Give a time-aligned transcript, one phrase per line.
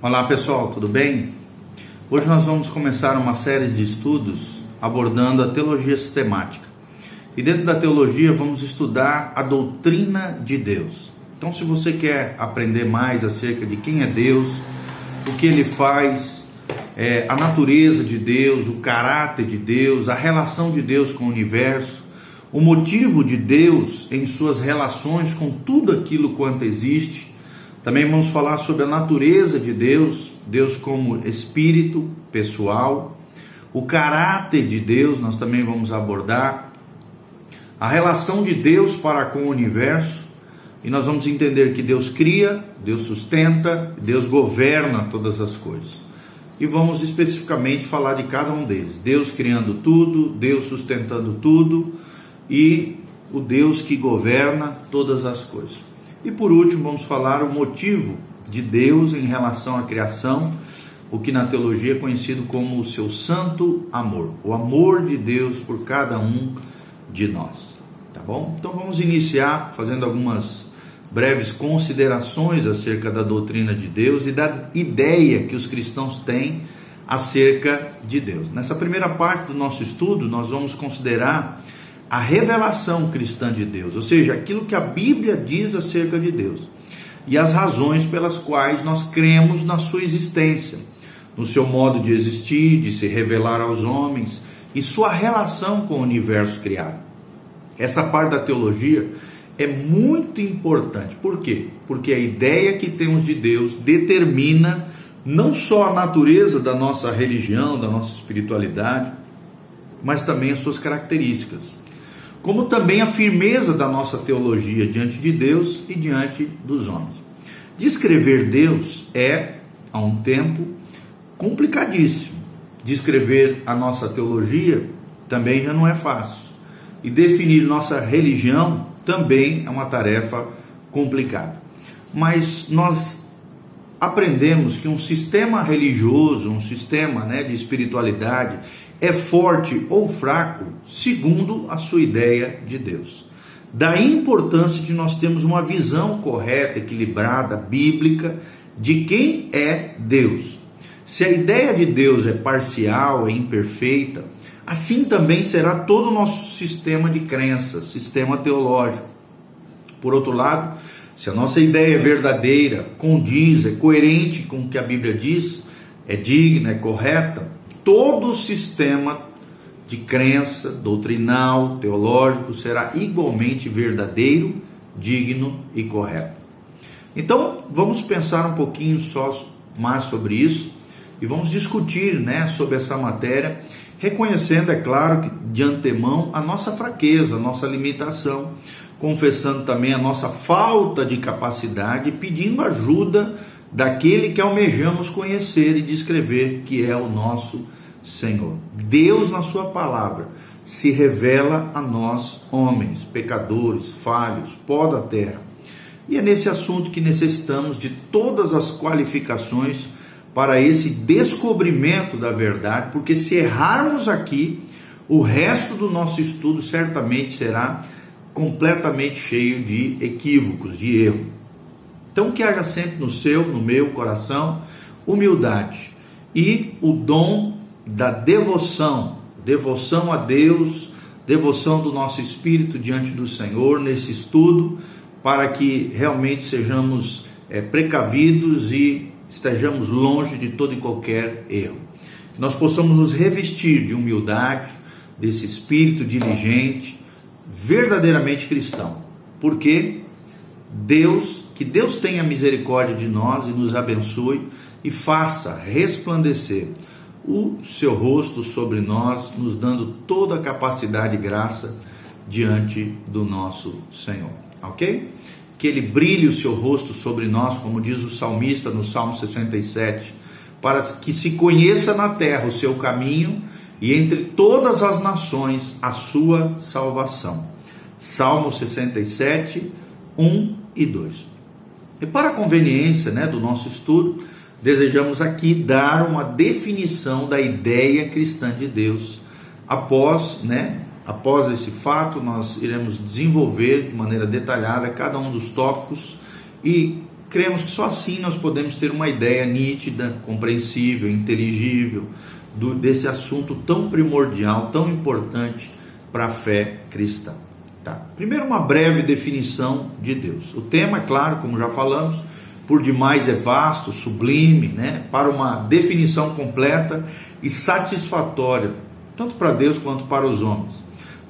[0.00, 1.30] Olá pessoal, tudo bem?
[2.08, 6.64] Hoje nós vamos começar uma série de estudos abordando a teologia sistemática.
[7.36, 11.12] E dentro da teologia vamos estudar a doutrina de Deus.
[11.36, 14.46] Então, se você quer aprender mais acerca de quem é Deus,
[15.26, 16.46] o que ele faz,
[16.96, 21.28] é, a natureza de Deus, o caráter de Deus, a relação de Deus com o
[21.28, 22.04] universo,
[22.52, 27.27] o motivo de Deus em suas relações com tudo aquilo quanto existe.
[27.82, 33.16] Também vamos falar sobre a natureza de Deus, Deus como espírito pessoal,
[33.72, 36.72] o caráter de Deus, nós também vamos abordar
[37.78, 40.26] a relação de Deus para com o universo,
[40.82, 45.96] e nós vamos entender que Deus cria, Deus sustenta, Deus governa todas as coisas.
[46.60, 51.94] E vamos especificamente falar de cada um deles: Deus criando tudo, Deus sustentando tudo
[52.50, 52.96] e
[53.32, 55.87] o Deus que governa todas as coisas.
[56.24, 58.16] E por último, vamos falar o motivo
[58.48, 60.52] de Deus em relação à criação,
[61.10, 65.58] o que na teologia é conhecido como o seu santo amor, o amor de Deus
[65.58, 66.54] por cada um
[67.12, 67.74] de nós.
[68.12, 68.56] Tá bom?
[68.58, 70.68] Então vamos iniciar fazendo algumas
[71.10, 76.62] breves considerações acerca da doutrina de Deus e da ideia que os cristãos têm
[77.06, 78.50] acerca de Deus.
[78.52, 81.62] Nessa primeira parte do nosso estudo, nós vamos considerar
[82.10, 86.68] a revelação cristã de Deus, ou seja, aquilo que a Bíblia diz acerca de Deus
[87.26, 90.78] e as razões pelas quais nós cremos na sua existência,
[91.36, 94.40] no seu modo de existir, de se revelar aos homens
[94.74, 96.98] e sua relação com o universo criado.
[97.78, 99.06] Essa parte da teologia
[99.58, 101.14] é muito importante.
[101.16, 101.66] Por quê?
[101.86, 104.88] Porque a ideia que temos de Deus determina
[105.24, 109.12] não só a natureza da nossa religião, da nossa espiritualidade,
[110.02, 111.77] mas também as suas características
[112.48, 117.14] como também a firmeza da nossa teologia diante de Deus e diante dos homens.
[117.76, 119.56] Descrever Deus é,
[119.92, 120.66] há um tempo,
[121.36, 122.38] complicadíssimo.
[122.82, 124.88] Descrever a nossa teologia
[125.28, 126.42] também já não é fácil.
[127.04, 130.48] E definir nossa religião também é uma tarefa
[130.90, 131.60] complicada.
[132.14, 133.30] Mas nós
[134.00, 138.58] aprendemos que um sistema religioso, um sistema né, de espiritualidade,
[139.00, 143.26] é forte ou fraco segundo a sua ideia de Deus.
[143.72, 148.36] Da importância de nós termos uma visão correta, equilibrada, bíblica
[148.78, 150.58] de quem é Deus.
[151.04, 154.24] Se a ideia de Deus é parcial, é imperfeita,
[154.66, 159.06] assim também será todo o nosso sistema de crença, sistema teológico.
[160.00, 160.78] Por outro lado,
[161.16, 165.62] se a nossa ideia é verdadeira, condiz, é coerente com o que a Bíblia diz,
[166.06, 169.18] é digna, é correta, todo o sistema
[169.86, 174.56] de crença doutrinal, teológico será igualmente verdadeiro,
[174.96, 176.36] digno e correto.
[177.16, 179.46] Então, vamos pensar um pouquinho só
[179.78, 180.70] mais sobre isso
[181.20, 183.60] e vamos discutir, né, sobre essa matéria,
[183.98, 188.52] reconhecendo, é claro, que de antemão a nossa fraqueza, a nossa limitação,
[189.00, 193.36] confessando também a nossa falta de capacidade, pedindo ajuda
[193.70, 197.66] daquele que almejamos conhecer e descrever, que é o nosso
[198.04, 198.56] Senhor.
[198.72, 200.28] Deus, na Sua palavra,
[200.64, 205.40] se revela a nós, homens, pecadores, falhos, pó da terra.
[206.08, 209.86] E é nesse assunto que necessitamos de todas as qualificações
[210.34, 214.60] para esse descobrimento da verdade, porque se errarmos aqui,
[215.08, 217.84] o resto do nosso estudo certamente será
[218.32, 221.26] completamente cheio de equívocos, de erro.
[222.18, 224.62] Então, que haja sempre no seu, no meu coração,
[225.06, 225.90] humildade
[226.34, 230.90] e o dom da devoção, devoção a Deus,
[231.24, 234.80] devoção do nosso espírito diante do Senhor nesse estudo,
[235.22, 241.78] para que realmente sejamos é, precavidos e estejamos longe de todo e qualquer erro.
[242.34, 244.72] Que nós possamos nos revestir de humildade,
[245.16, 246.98] desse espírito diligente,
[247.46, 249.04] verdadeiramente cristão.
[249.40, 250.00] Porque
[250.68, 254.46] Deus, que Deus tenha misericórdia de nós e nos abençoe
[254.84, 256.68] e faça resplandecer
[257.26, 261.74] o seu rosto sobre nós, nos dando toda a capacidade e graça
[262.28, 264.30] diante do nosso Senhor.
[264.62, 265.12] Ok?
[265.58, 270.14] Que ele brilhe o seu rosto sobre nós, como diz o salmista no Salmo 67,
[270.62, 273.42] para que se conheça na terra o seu caminho
[273.80, 277.48] e entre todas as nações a sua salvação.
[277.98, 279.72] Salmo 67,
[280.16, 281.27] 1 e 2.
[282.00, 284.22] E para a conveniência né, do nosso estudo,
[284.62, 289.20] desejamos aqui dar uma definição da ideia cristã de Deus.
[289.66, 296.16] Após, né, após esse fato, nós iremos desenvolver de maneira detalhada cada um dos tópicos
[296.64, 302.04] e cremos que só assim nós podemos ter uma ideia nítida, compreensível, inteligível
[302.56, 305.70] do, desse assunto tão primordial, tão importante
[306.12, 307.34] para a fé cristã.
[307.84, 308.02] Tá.
[308.16, 310.54] Primeiro, uma breve definição de Deus.
[310.54, 312.20] O tema, é claro, como já falamos,
[312.66, 315.04] por demais é vasto, sublime, né?
[315.10, 317.04] para uma definição completa
[317.42, 318.72] e satisfatória,
[319.16, 320.74] tanto para Deus quanto para os homens.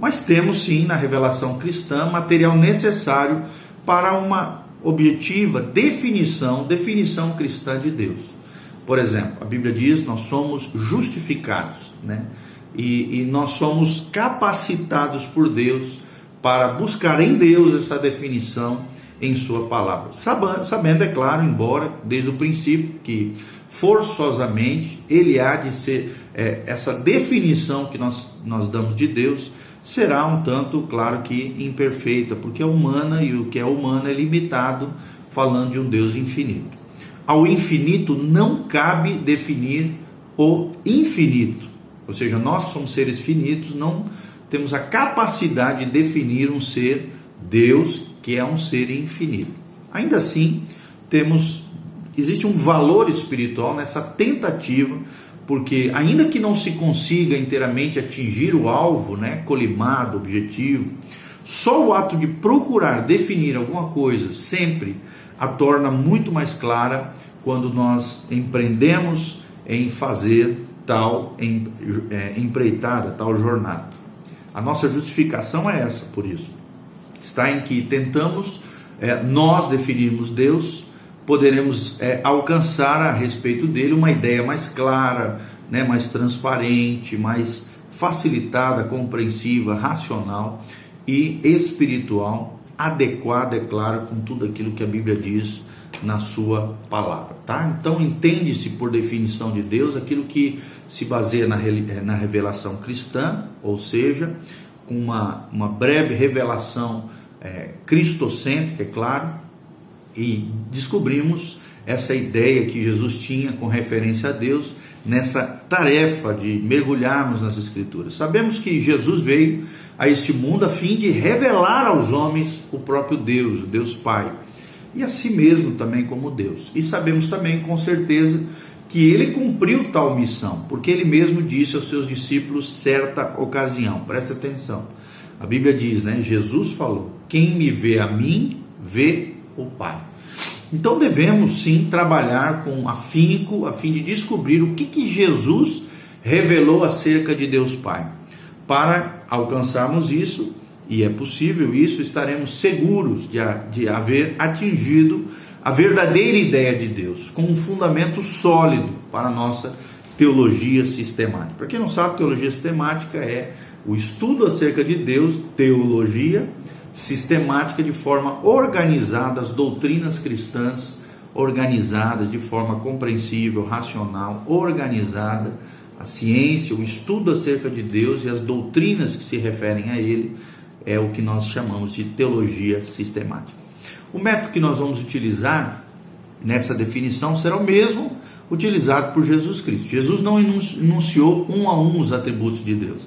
[0.00, 3.42] Mas temos sim na revelação cristã material necessário
[3.86, 8.20] para uma objetiva definição, definição cristã de Deus.
[8.86, 12.22] Por exemplo, a Bíblia diz: nós somos justificados, né?
[12.74, 15.98] E, e nós somos capacitados por Deus
[16.42, 18.82] para buscar em Deus essa definição
[19.20, 20.12] em Sua palavra.
[20.12, 23.32] Sabendo, é claro, embora desde o princípio que
[23.68, 29.50] forçosamente ele há de ser é, essa definição que nós, nós damos de Deus
[29.82, 34.12] será um tanto, claro que imperfeita, porque é humana e o que é humano é
[34.12, 34.90] limitado,
[35.30, 36.76] falando de um Deus infinito.
[37.26, 39.94] Ao infinito não cabe definir
[40.36, 41.66] o infinito,
[42.06, 44.06] ou seja, nós somos seres finitos, não
[44.50, 49.52] temos a capacidade de definir um ser Deus, que é um ser infinito.
[49.92, 50.62] Ainda assim,
[51.08, 51.64] temos
[52.16, 54.98] existe um valor espiritual nessa tentativa
[55.46, 60.90] porque ainda que não se consiga inteiramente atingir o alvo, né, colimado, objetivo,
[61.42, 64.96] só o ato de procurar definir alguma coisa sempre
[65.40, 71.34] a torna muito mais clara quando nós empreendemos em fazer tal
[72.10, 73.87] é, empreitada, tal jornada.
[74.54, 76.50] A nossa justificação é essa, por isso.
[77.24, 78.60] Está em que tentamos
[79.00, 80.84] é, nós definirmos Deus
[81.24, 85.40] poderemos é, alcançar a respeito dele uma ideia mais clara,
[85.70, 90.64] né, mais transparente, mais facilitada, compreensiva, racional
[91.06, 95.60] e espiritual, adequada, é claro, com tudo aquilo que a Bíblia diz
[96.02, 97.76] na sua palavra, tá?
[97.78, 101.56] Então entende-se por definição de Deus aquilo que se baseia na,
[102.02, 104.34] na revelação cristã, ou seja,
[104.86, 109.28] com uma, uma breve revelação é, cristocêntrica, é claro,
[110.16, 114.72] e descobrimos essa ideia que Jesus tinha com referência a Deus
[115.04, 118.14] nessa tarefa de mergulharmos nas Escrituras.
[118.14, 119.64] Sabemos que Jesus veio
[119.98, 124.30] a este mundo a fim de revelar aos homens o próprio Deus, o Deus Pai,
[124.98, 126.72] e a si mesmo também como Deus.
[126.74, 128.40] E sabemos também com certeza
[128.88, 134.00] que ele cumpriu tal missão, porque ele mesmo disse aos seus discípulos certa ocasião.
[134.00, 134.86] Presta atenção.
[135.38, 136.20] A Bíblia diz, né?
[136.26, 140.00] Jesus falou: "Quem me vê a mim, vê o Pai".
[140.72, 145.84] Então devemos sim trabalhar com afinco a fim de descobrir o que, que Jesus
[146.22, 148.04] revelou acerca de Deus Pai.
[148.66, 150.52] Para alcançarmos isso,
[150.88, 153.38] e é possível isso, estaremos seguros de,
[153.70, 155.26] de haver atingido
[155.62, 159.76] a verdadeira ideia de Deus, com um fundamento sólido para a nossa
[160.16, 161.54] teologia sistemática.
[161.58, 163.52] Para quem não sabe, teologia sistemática é
[163.86, 166.48] o estudo acerca de Deus, teologia,
[166.94, 170.98] sistemática de forma organizada as doutrinas cristãs
[171.34, 175.52] organizadas de forma compreensível, racional, organizada,
[176.00, 180.36] a ciência, o estudo acerca de Deus e as doutrinas que se referem a ele
[180.88, 183.58] é o que nós chamamos de teologia sistemática.
[184.12, 185.84] O método que nós vamos utilizar
[186.42, 188.16] nessa definição será o mesmo
[188.50, 189.88] utilizado por Jesus Cristo.
[189.88, 193.02] Jesus não enunciou um a um os atributos de Deus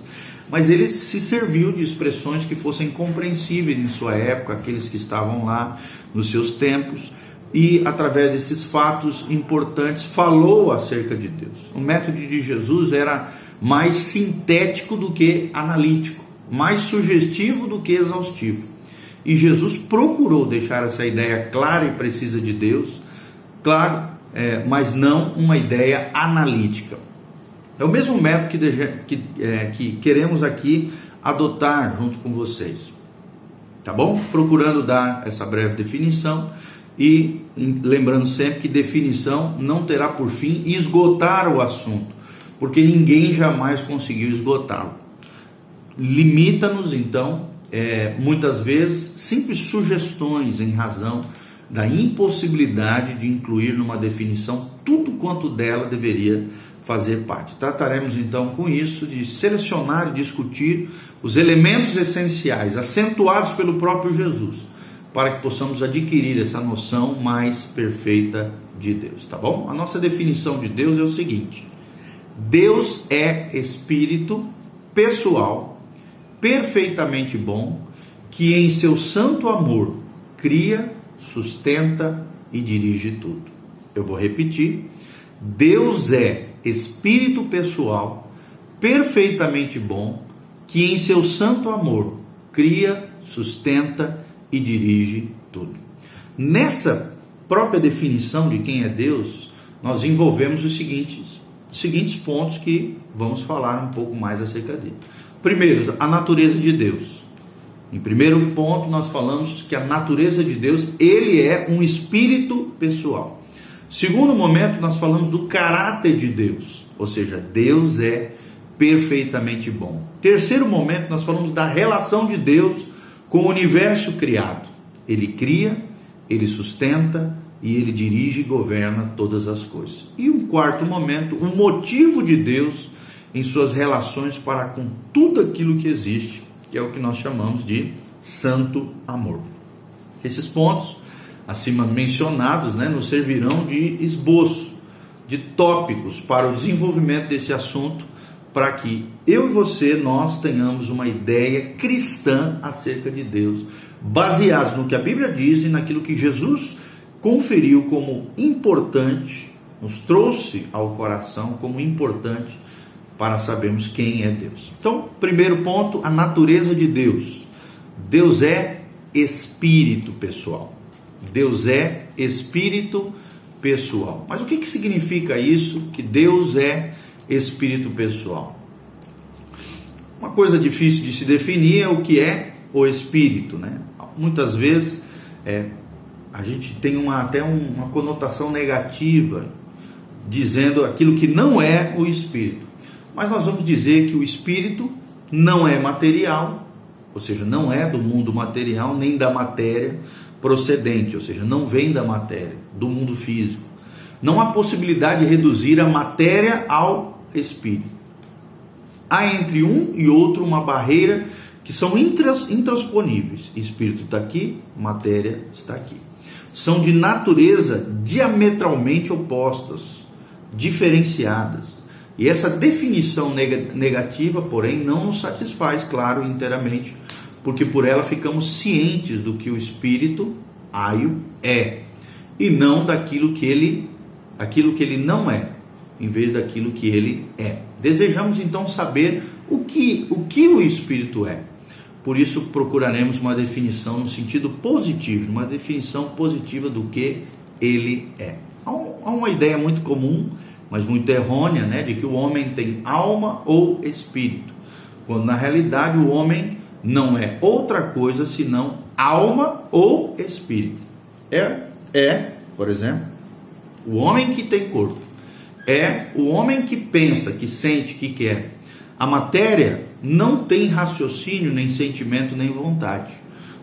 [0.52, 5.46] mas ele se serviu de expressões que fossem compreensíveis em sua época, aqueles que estavam
[5.46, 5.80] lá
[6.14, 7.10] nos seus tempos,
[7.54, 11.72] e através desses fatos importantes falou acerca de Deus.
[11.74, 18.68] O método de Jesus era mais sintético do que analítico, mais sugestivo do que exaustivo.
[19.24, 23.00] E Jesus procurou deixar essa ideia clara e precisa de Deus,
[23.64, 26.98] claro, é, mas não uma ideia analítica.
[27.80, 30.92] É o mesmo método que, que, é, que queremos aqui
[31.24, 32.92] adotar junto com vocês.
[33.84, 34.20] Tá bom?
[34.32, 36.52] Procurando dar essa breve definição
[36.98, 42.14] e lembrando sempre que definição não terá por fim esgotar o assunto,
[42.60, 45.01] porque ninguém jamais conseguiu esgotá-lo.
[45.98, 51.22] Limita-nos então, é, muitas vezes, simples sugestões em razão
[51.70, 56.48] da impossibilidade de incluir numa definição tudo quanto dela deveria
[56.84, 57.56] fazer parte.
[57.56, 60.90] Trataremos então com isso de selecionar e discutir
[61.24, 64.68] os elementos essenciais acentuados pelo próprio Jesus,
[65.14, 69.68] para que possamos adquirir essa noção mais perfeita de Deus, tá bom?
[69.70, 71.66] A nossa definição de Deus é o seguinte:
[72.38, 74.46] Deus é espírito
[74.94, 75.71] pessoal,
[76.42, 77.88] perfeitamente bom,
[78.30, 79.98] que em seu santo amor
[80.36, 83.44] cria, sustenta, e dirige tudo.
[83.96, 84.86] Eu vou repetir:
[85.40, 88.32] Deus é espírito pessoal,
[88.80, 90.24] perfeitamente bom,
[90.68, 92.20] que em seu santo amor
[92.52, 95.76] cria, sustenta e dirige tudo.
[96.38, 97.18] Nessa
[97.48, 99.50] própria definição de quem é Deus,
[99.82, 104.96] nós envolvemos os seguintes, seguintes pontos que vamos falar um pouco mais acerca dele.
[105.42, 107.24] Primeiro, a natureza de Deus.
[107.92, 113.42] Em primeiro ponto, nós falamos que a natureza de Deus, ele é um espírito pessoal.
[113.90, 118.36] Segundo momento, nós falamos do caráter de Deus, ou seja, Deus é
[118.78, 120.02] perfeitamente bom.
[120.22, 122.78] Terceiro momento, nós falamos da relação de Deus
[123.30, 124.70] com o universo criado.
[125.08, 125.76] Ele cria,
[126.30, 130.08] ele sustenta e ele dirige e governa todas as coisas.
[130.18, 132.88] E um quarto momento, um motivo de Deus
[133.34, 137.66] em suas relações para com tudo aquilo que existe, que é o que nós chamamos
[137.66, 139.40] de santo amor.
[140.24, 140.98] Esses pontos
[141.48, 144.72] acima mencionados, né, nos servirão de esboço,
[145.28, 148.06] de tópicos para o desenvolvimento desse assunto,
[148.54, 153.62] para que eu e você nós tenhamos uma ideia cristã acerca de Deus,
[154.02, 156.78] baseados no que a Bíblia diz e naquilo que Jesus
[157.22, 159.50] conferiu como importante,
[159.82, 162.52] nos trouxe ao coração como importante
[163.22, 164.72] para sabermos quem é Deus.
[164.80, 167.46] Então, primeiro ponto, a natureza de Deus.
[168.10, 168.82] Deus é
[169.14, 170.74] espírito pessoal.
[171.32, 173.14] Deus é espírito
[173.62, 174.26] pessoal.
[174.28, 175.82] Mas o que, que significa isso?
[175.94, 176.96] Que Deus é
[177.30, 178.60] espírito pessoal.
[180.20, 183.82] Uma coisa difícil de se definir é o que é o espírito, né?
[184.18, 185.00] Muitas vezes
[185.46, 185.66] é,
[186.34, 189.46] a gente tem uma, até uma conotação negativa
[190.28, 192.71] dizendo aquilo que não é o espírito.
[193.16, 194.92] Mas nós vamos dizer que o espírito
[195.32, 196.68] não é material,
[197.14, 200.00] ou seja, não é do mundo material nem da matéria
[200.42, 203.62] procedente, ou seja, não vem da matéria, do mundo físico.
[204.22, 207.90] Não há possibilidade de reduzir a matéria ao espírito.
[209.10, 211.28] Há entre um e outro uma barreira
[211.64, 213.52] que são intras, intransponíveis.
[213.56, 215.98] Espírito está aqui, matéria está aqui.
[216.54, 220.06] São de natureza diametralmente opostas,
[220.54, 221.81] diferenciadas.
[222.22, 226.96] E essa definição negativa, porém, não nos satisfaz, claro, inteiramente,
[227.44, 230.36] porque por ela ficamos cientes do que o espírito
[230.72, 231.80] aio é
[232.40, 233.90] e não daquilo que ele
[234.38, 235.50] aquilo que ele não é,
[236.00, 237.58] em vez daquilo que ele é.
[237.82, 241.40] Desejamos então saber o que o que o espírito é.
[242.04, 247.24] Por isso procuraremos uma definição no sentido positivo, uma definição positiva do que
[247.60, 248.36] ele é.
[248.64, 250.30] Há uma ideia muito comum
[250.72, 254.54] mas muito errônea, né, de que o homem tem alma ou espírito,
[255.06, 260.78] quando na realidade o homem não é outra coisa senão alma ou espírito.
[261.30, 263.06] É, é, por exemplo,
[263.86, 264.98] o homem que tem corpo,
[265.68, 268.52] é o homem que pensa, que sente, que quer.
[268.98, 273.14] A matéria não tem raciocínio, nem sentimento, nem vontade.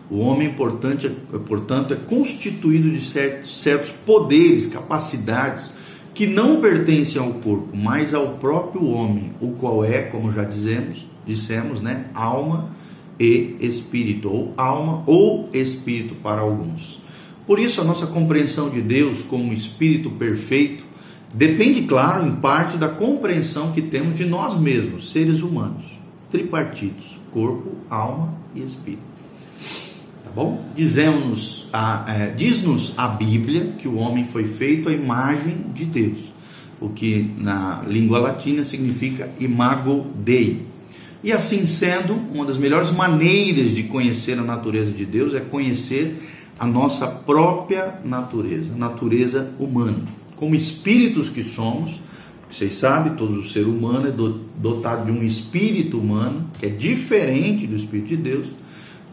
[0.09, 5.69] O homem, portanto, é, portanto, é constituído de certos, certos poderes, capacidades,
[6.19, 11.05] que não pertence ao corpo, mas ao próprio homem, o qual é, como já dizemos,
[11.25, 12.71] dissemos, né, alma
[13.17, 16.99] e espírito, ou alma ou espírito para alguns.
[17.47, 20.83] Por isso a nossa compreensão de Deus como espírito perfeito
[21.33, 25.85] depende, claro, em parte da compreensão que temos de nós mesmos, seres humanos,
[26.29, 29.03] tripartidos, corpo, alma e espírito.
[30.25, 30.65] Tá bom?
[30.75, 36.19] Dizemos a, é, diz-nos a Bíblia que o homem foi feito à imagem de Deus,
[36.79, 40.65] o que na língua latina significa imago Dei.
[41.23, 46.17] E assim sendo, uma das melhores maneiras de conhecer a natureza de Deus é conhecer
[46.57, 50.03] a nossa própria natureza, natureza humana.
[50.35, 51.91] Como espíritos que somos,
[52.49, 57.75] vocês sabem, todo ser humano é dotado de um espírito humano, que é diferente do
[57.75, 58.47] espírito de Deus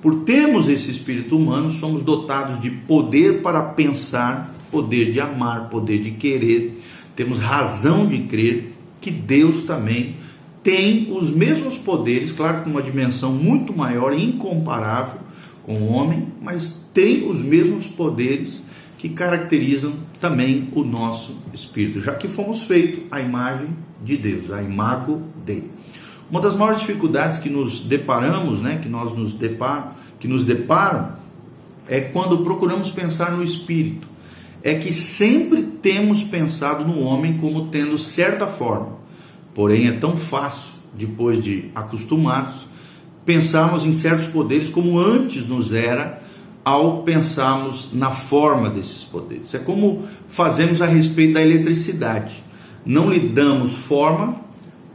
[0.02, 5.98] por termos esse espírito humano, somos dotados de poder para pensar, poder de amar, poder
[5.98, 6.80] de querer.
[7.14, 10.16] Temos razão de crer que Deus também
[10.62, 15.20] tem os mesmos poderes, claro que uma dimensão muito maior e incomparável
[15.62, 18.62] com o homem, mas tem os mesmos poderes
[18.98, 23.68] que caracterizam também o nosso espírito, já que fomos feitos à imagem
[24.02, 25.70] de Deus, a imago Dei.
[26.30, 31.12] Uma das maiores dificuldades que nos deparamos, né, que nós nos deparam, que nos deparam,
[31.88, 34.08] é quando procuramos pensar no espírito.
[34.62, 38.96] É que sempre temos pensado no homem como tendo certa forma.
[39.54, 42.66] Porém, é tão fácil, depois de acostumados,
[43.24, 46.20] pensarmos em certos poderes como antes nos era
[46.64, 49.54] ao pensarmos na forma desses poderes.
[49.54, 52.42] É como fazemos a respeito da eletricidade.
[52.84, 54.36] Não lhe damos forma,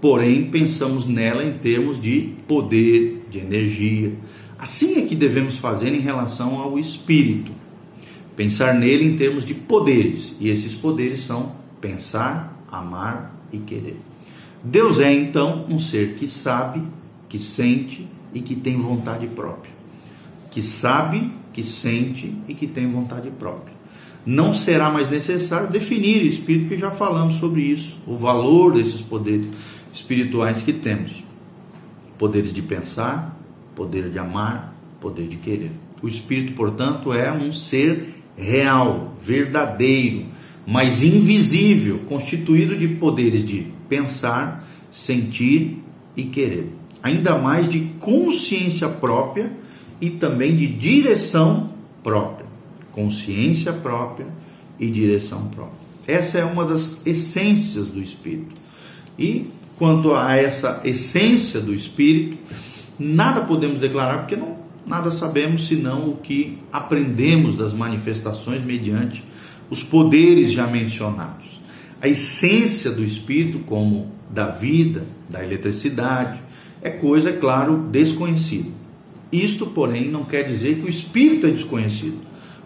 [0.02, 4.12] porém pensamos nela em termos de poder, de energia.
[4.58, 7.52] Assim é que devemos fazer em relação ao espírito.
[8.36, 13.98] Pensar nele em termos de poderes, e esses poderes são pensar, amar e querer.
[14.64, 16.82] Deus é então um ser que sabe,
[17.30, 19.72] que sente e que tem vontade própria.
[20.50, 23.74] Que sabe, que sente e que tem vontade própria.
[24.26, 29.48] Não será mais necessário definir espírito, que já falamos sobre isso, o valor desses poderes
[29.94, 31.24] espirituais que temos:
[32.18, 33.38] poderes de pensar,
[33.76, 35.72] poder de amar, poder de querer.
[36.02, 40.26] O espírito, portanto, é um ser real, verdadeiro,
[40.66, 45.84] mas invisível, constituído de poderes de pensar, sentir
[46.16, 46.70] e querer.
[47.04, 49.52] Ainda mais de consciência própria
[50.00, 51.72] e também de direção
[52.04, 52.46] própria.
[52.92, 54.28] Consciência própria
[54.80, 55.80] e direção própria.
[56.08, 58.60] Essa é uma das essências do espírito.
[59.18, 59.48] E
[59.82, 62.38] quanto a essa essência do espírito,
[63.00, 69.24] nada podemos declarar porque não nada sabemos senão o que aprendemos das manifestações mediante
[69.72, 71.60] os poderes já mencionados.
[72.00, 76.38] A essência do espírito, como da vida, da eletricidade,
[76.80, 78.70] é coisa, é claro, desconhecida.
[79.32, 82.20] Isto, porém, não quer dizer que o espírito é desconhecido,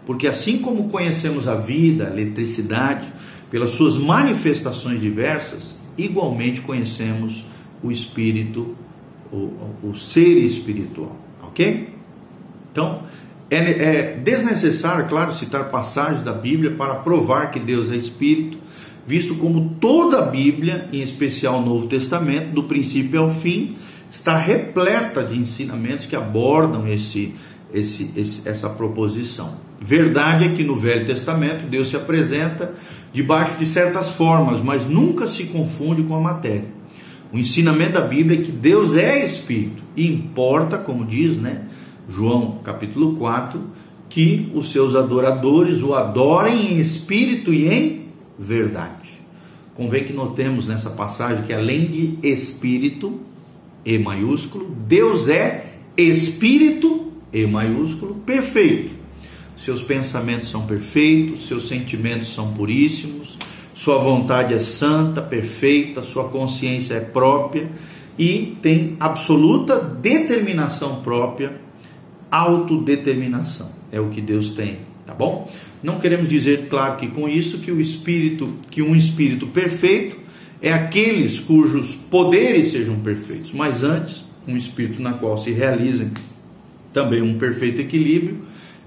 [0.04, 3.06] porque assim como conhecemos a vida, a eletricidade,
[3.50, 7.44] pelas suas manifestações diversas, igualmente conhecemos
[7.82, 8.74] o espírito,
[9.32, 11.88] o, o ser espiritual, ok?
[12.72, 13.02] Então,
[13.50, 18.58] é, é desnecessário, claro, citar passagens da Bíblia para provar que Deus é Espírito,
[19.06, 23.76] visto como toda a Bíblia, em especial o Novo Testamento, do princípio ao fim,
[24.10, 27.34] está repleta de ensinamentos que abordam esse,
[27.72, 29.54] esse, esse, essa proposição.
[29.80, 32.74] Verdade é que no Velho Testamento Deus se apresenta
[33.16, 36.66] debaixo de certas formas, mas nunca se confunde com a matéria.
[37.32, 41.62] O ensinamento da Bíblia é que Deus é Espírito e importa, como diz, né?
[42.10, 43.58] João capítulo 4,
[44.10, 48.02] que os seus adoradores o adorem em espírito e em
[48.38, 49.08] verdade.
[49.74, 53.20] Convém que notemos nessa passagem que além de espírito,
[53.82, 58.95] E maiúsculo, Deus é espírito, E maiúsculo, perfeito.
[59.56, 63.36] Seus pensamentos são perfeitos, seus sentimentos são puríssimos,
[63.74, 67.68] sua vontade é santa, perfeita, sua consciência é própria
[68.18, 71.60] e tem absoluta determinação própria
[72.30, 73.70] autodeterminação.
[73.92, 75.50] É o que Deus tem, tá bom?
[75.82, 80.16] Não queremos dizer, claro, que com isso que o espírito, que um espírito perfeito
[80.60, 86.08] é aqueles cujos poderes sejam perfeitos, mas antes um espírito na qual se realiza
[86.92, 88.38] também um perfeito equilíbrio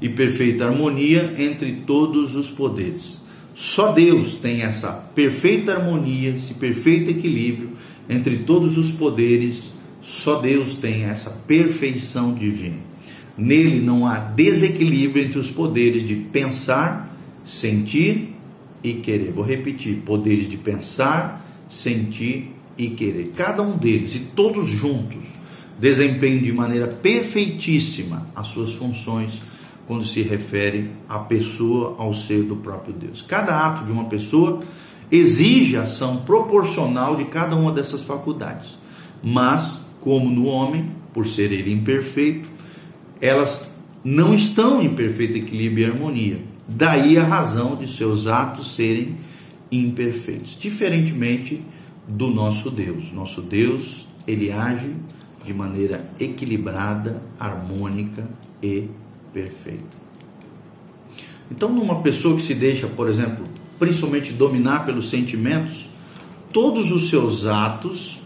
[0.02, 3.20] e perfeita harmonia entre todos os poderes.
[3.54, 7.72] Só Deus tem essa perfeita harmonia, esse perfeito equilíbrio
[8.10, 9.72] entre todos os poderes.
[10.02, 12.78] Só Deus tem essa perfeição divina.
[13.38, 18.34] Nele não há desequilíbrio entre os poderes de pensar, sentir
[18.84, 19.32] e querer.
[19.32, 23.34] Vou repetir: poderes de pensar, sentir e querer.
[23.36, 25.24] Cada um deles e todos juntos
[25.78, 29.34] desempenham de maneira perfeitíssima as suas funções
[29.90, 33.24] quando se refere à pessoa, ao ser do próprio Deus.
[33.28, 34.60] Cada ato de uma pessoa
[35.12, 38.78] exige ação proporcional de cada uma dessas faculdades.
[39.24, 42.48] Mas, como no homem, por ser ele imperfeito,
[43.20, 43.74] elas
[44.04, 46.40] não estão em perfeito equilíbrio e harmonia.
[46.68, 49.16] Daí a razão de seus atos serem
[49.72, 51.64] imperfeitos, diferentemente
[52.08, 53.12] do nosso Deus.
[53.12, 54.94] Nosso Deus, ele age
[55.44, 58.30] de maneira equilibrada, harmônica
[58.62, 58.88] e
[59.34, 59.98] perfeita.
[61.52, 63.44] Então, numa pessoa que se deixa, por exemplo,
[63.80, 65.90] principalmente dominar pelos sentimentos,
[66.54, 68.20] todos os seus atos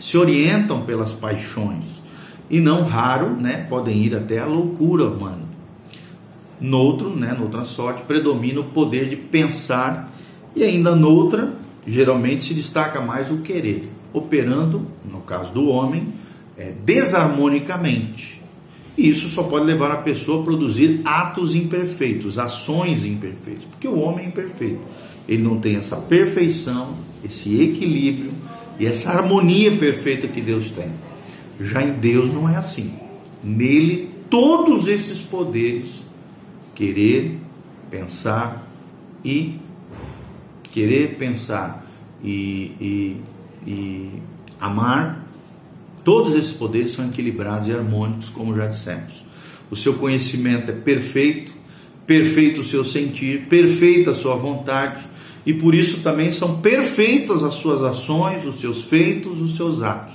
[0.00, 1.84] se orientam pelas paixões
[2.50, 5.42] e não raro, né, podem ir até a loucura humana.
[6.60, 10.12] Noutro, né, noutra sorte, predomina o poder de pensar
[10.54, 11.54] e ainda noutra,
[11.86, 16.12] geralmente se destaca mais o querer, operando, no caso do homem,
[16.56, 18.41] é, desarmonicamente.
[18.96, 23.98] E isso só pode levar a pessoa a produzir atos imperfeitos, ações imperfeitas, porque o
[23.98, 24.80] homem é imperfeito.
[25.26, 28.32] Ele não tem essa perfeição, esse equilíbrio
[28.78, 30.90] e essa harmonia perfeita que Deus tem.
[31.60, 32.92] Já em Deus não é assim.
[33.42, 36.02] Nele, todos esses poderes,
[36.74, 37.38] querer,
[37.90, 38.66] pensar
[39.24, 39.58] e
[40.64, 41.86] querer, pensar
[42.22, 43.16] e, e,
[43.66, 44.10] e
[44.60, 45.21] amar,
[46.04, 49.22] todos esses poderes são equilibrados e harmônicos, como já dissemos.
[49.70, 51.50] o seu conhecimento é perfeito,
[52.06, 55.02] perfeito o seu sentir, perfeita a sua vontade,
[55.46, 60.14] e por isso também são perfeitas as suas ações, os seus feitos, os seus atos.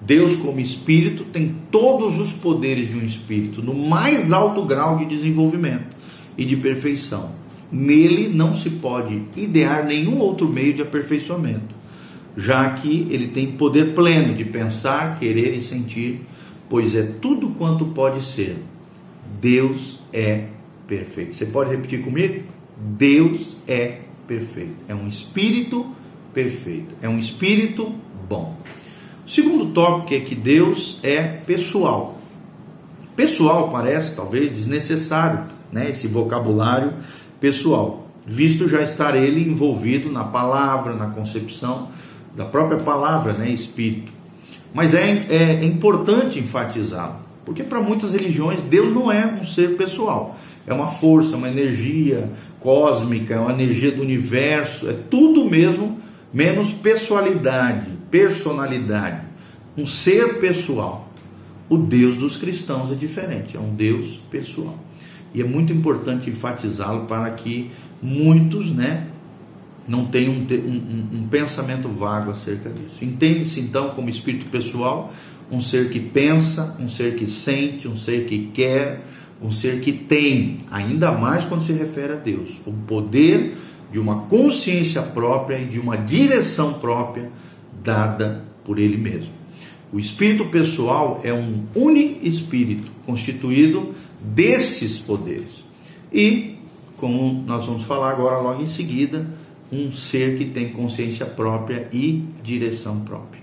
[0.00, 5.06] Deus, como espírito, tem todos os poderes de um espírito, no mais alto grau de
[5.06, 5.96] desenvolvimento
[6.38, 7.32] e de perfeição.
[7.72, 11.74] Nele não se pode idear nenhum outro meio de aperfeiçoamento,
[12.36, 16.20] já que ele tem poder pleno de pensar, querer e sentir,
[16.68, 18.58] pois é tudo quanto pode ser.
[19.40, 20.44] Deus é
[20.86, 21.34] perfeito.
[21.34, 22.44] Você pode repetir comigo?
[22.76, 24.74] Deus é perfeito.
[24.86, 25.86] É um espírito
[26.34, 26.94] perfeito.
[27.00, 27.94] É um espírito
[28.28, 28.56] bom.
[29.26, 32.20] O segundo tópico é que Deus é pessoal.
[33.16, 36.92] Pessoal parece talvez desnecessário, né, esse vocabulário
[37.40, 41.88] pessoal, visto já estar ele envolvido na palavra, na concepção
[42.36, 44.12] da própria palavra, né, espírito.
[44.74, 49.76] Mas é, é, é importante enfatizá-lo, porque para muitas religiões Deus não é um ser
[49.76, 55.98] pessoal, é uma força, uma energia cósmica, é uma energia do universo, é tudo mesmo
[56.32, 59.22] menos pessoalidade, personalidade,
[59.76, 61.08] um ser pessoal.
[61.68, 64.78] O Deus dos cristãos é diferente, é um Deus pessoal.
[65.34, 67.70] E é muito importante enfatizá-lo para que
[68.02, 69.06] muitos, né,
[69.86, 73.04] não tenham um, um, um pensamento vago acerca disso.
[73.04, 75.12] Entende-se então como espírito pessoal
[75.50, 79.04] um ser que pensa, um ser que sente, um ser que quer,
[79.40, 83.56] um ser que tem, ainda mais quando se refere a Deus, o poder
[83.92, 87.30] de uma consciência própria e de uma direção própria
[87.82, 89.30] dada por Ele mesmo.
[89.92, 95.64] O espírito pessoal é um uni-espírito constituído desses poderes.
[96.12, 96.56] E,
[96.96, 99.26] como nós vamos falar agora logo em seguida,
[99.72, 103.40] um ser que tem consciência própria e direção própria.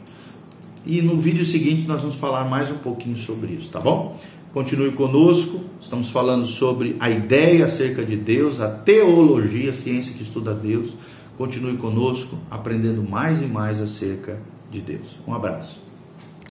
[0.85, 4.19] E no vídeo seguinte nós vamos falar mais um pouquinho sobre isso, tá bom?
[4.53, 10.23] Continue conosco, estamos falando sobre a ideia acerca de Deus, a teologia, a ciência que
[10.23, 10.91] estuda Deus.
[11.37, 15.17] Continue conosco, aprendendo mais e mais acerca de Deus.
[15.27, 15.81] Um abraço.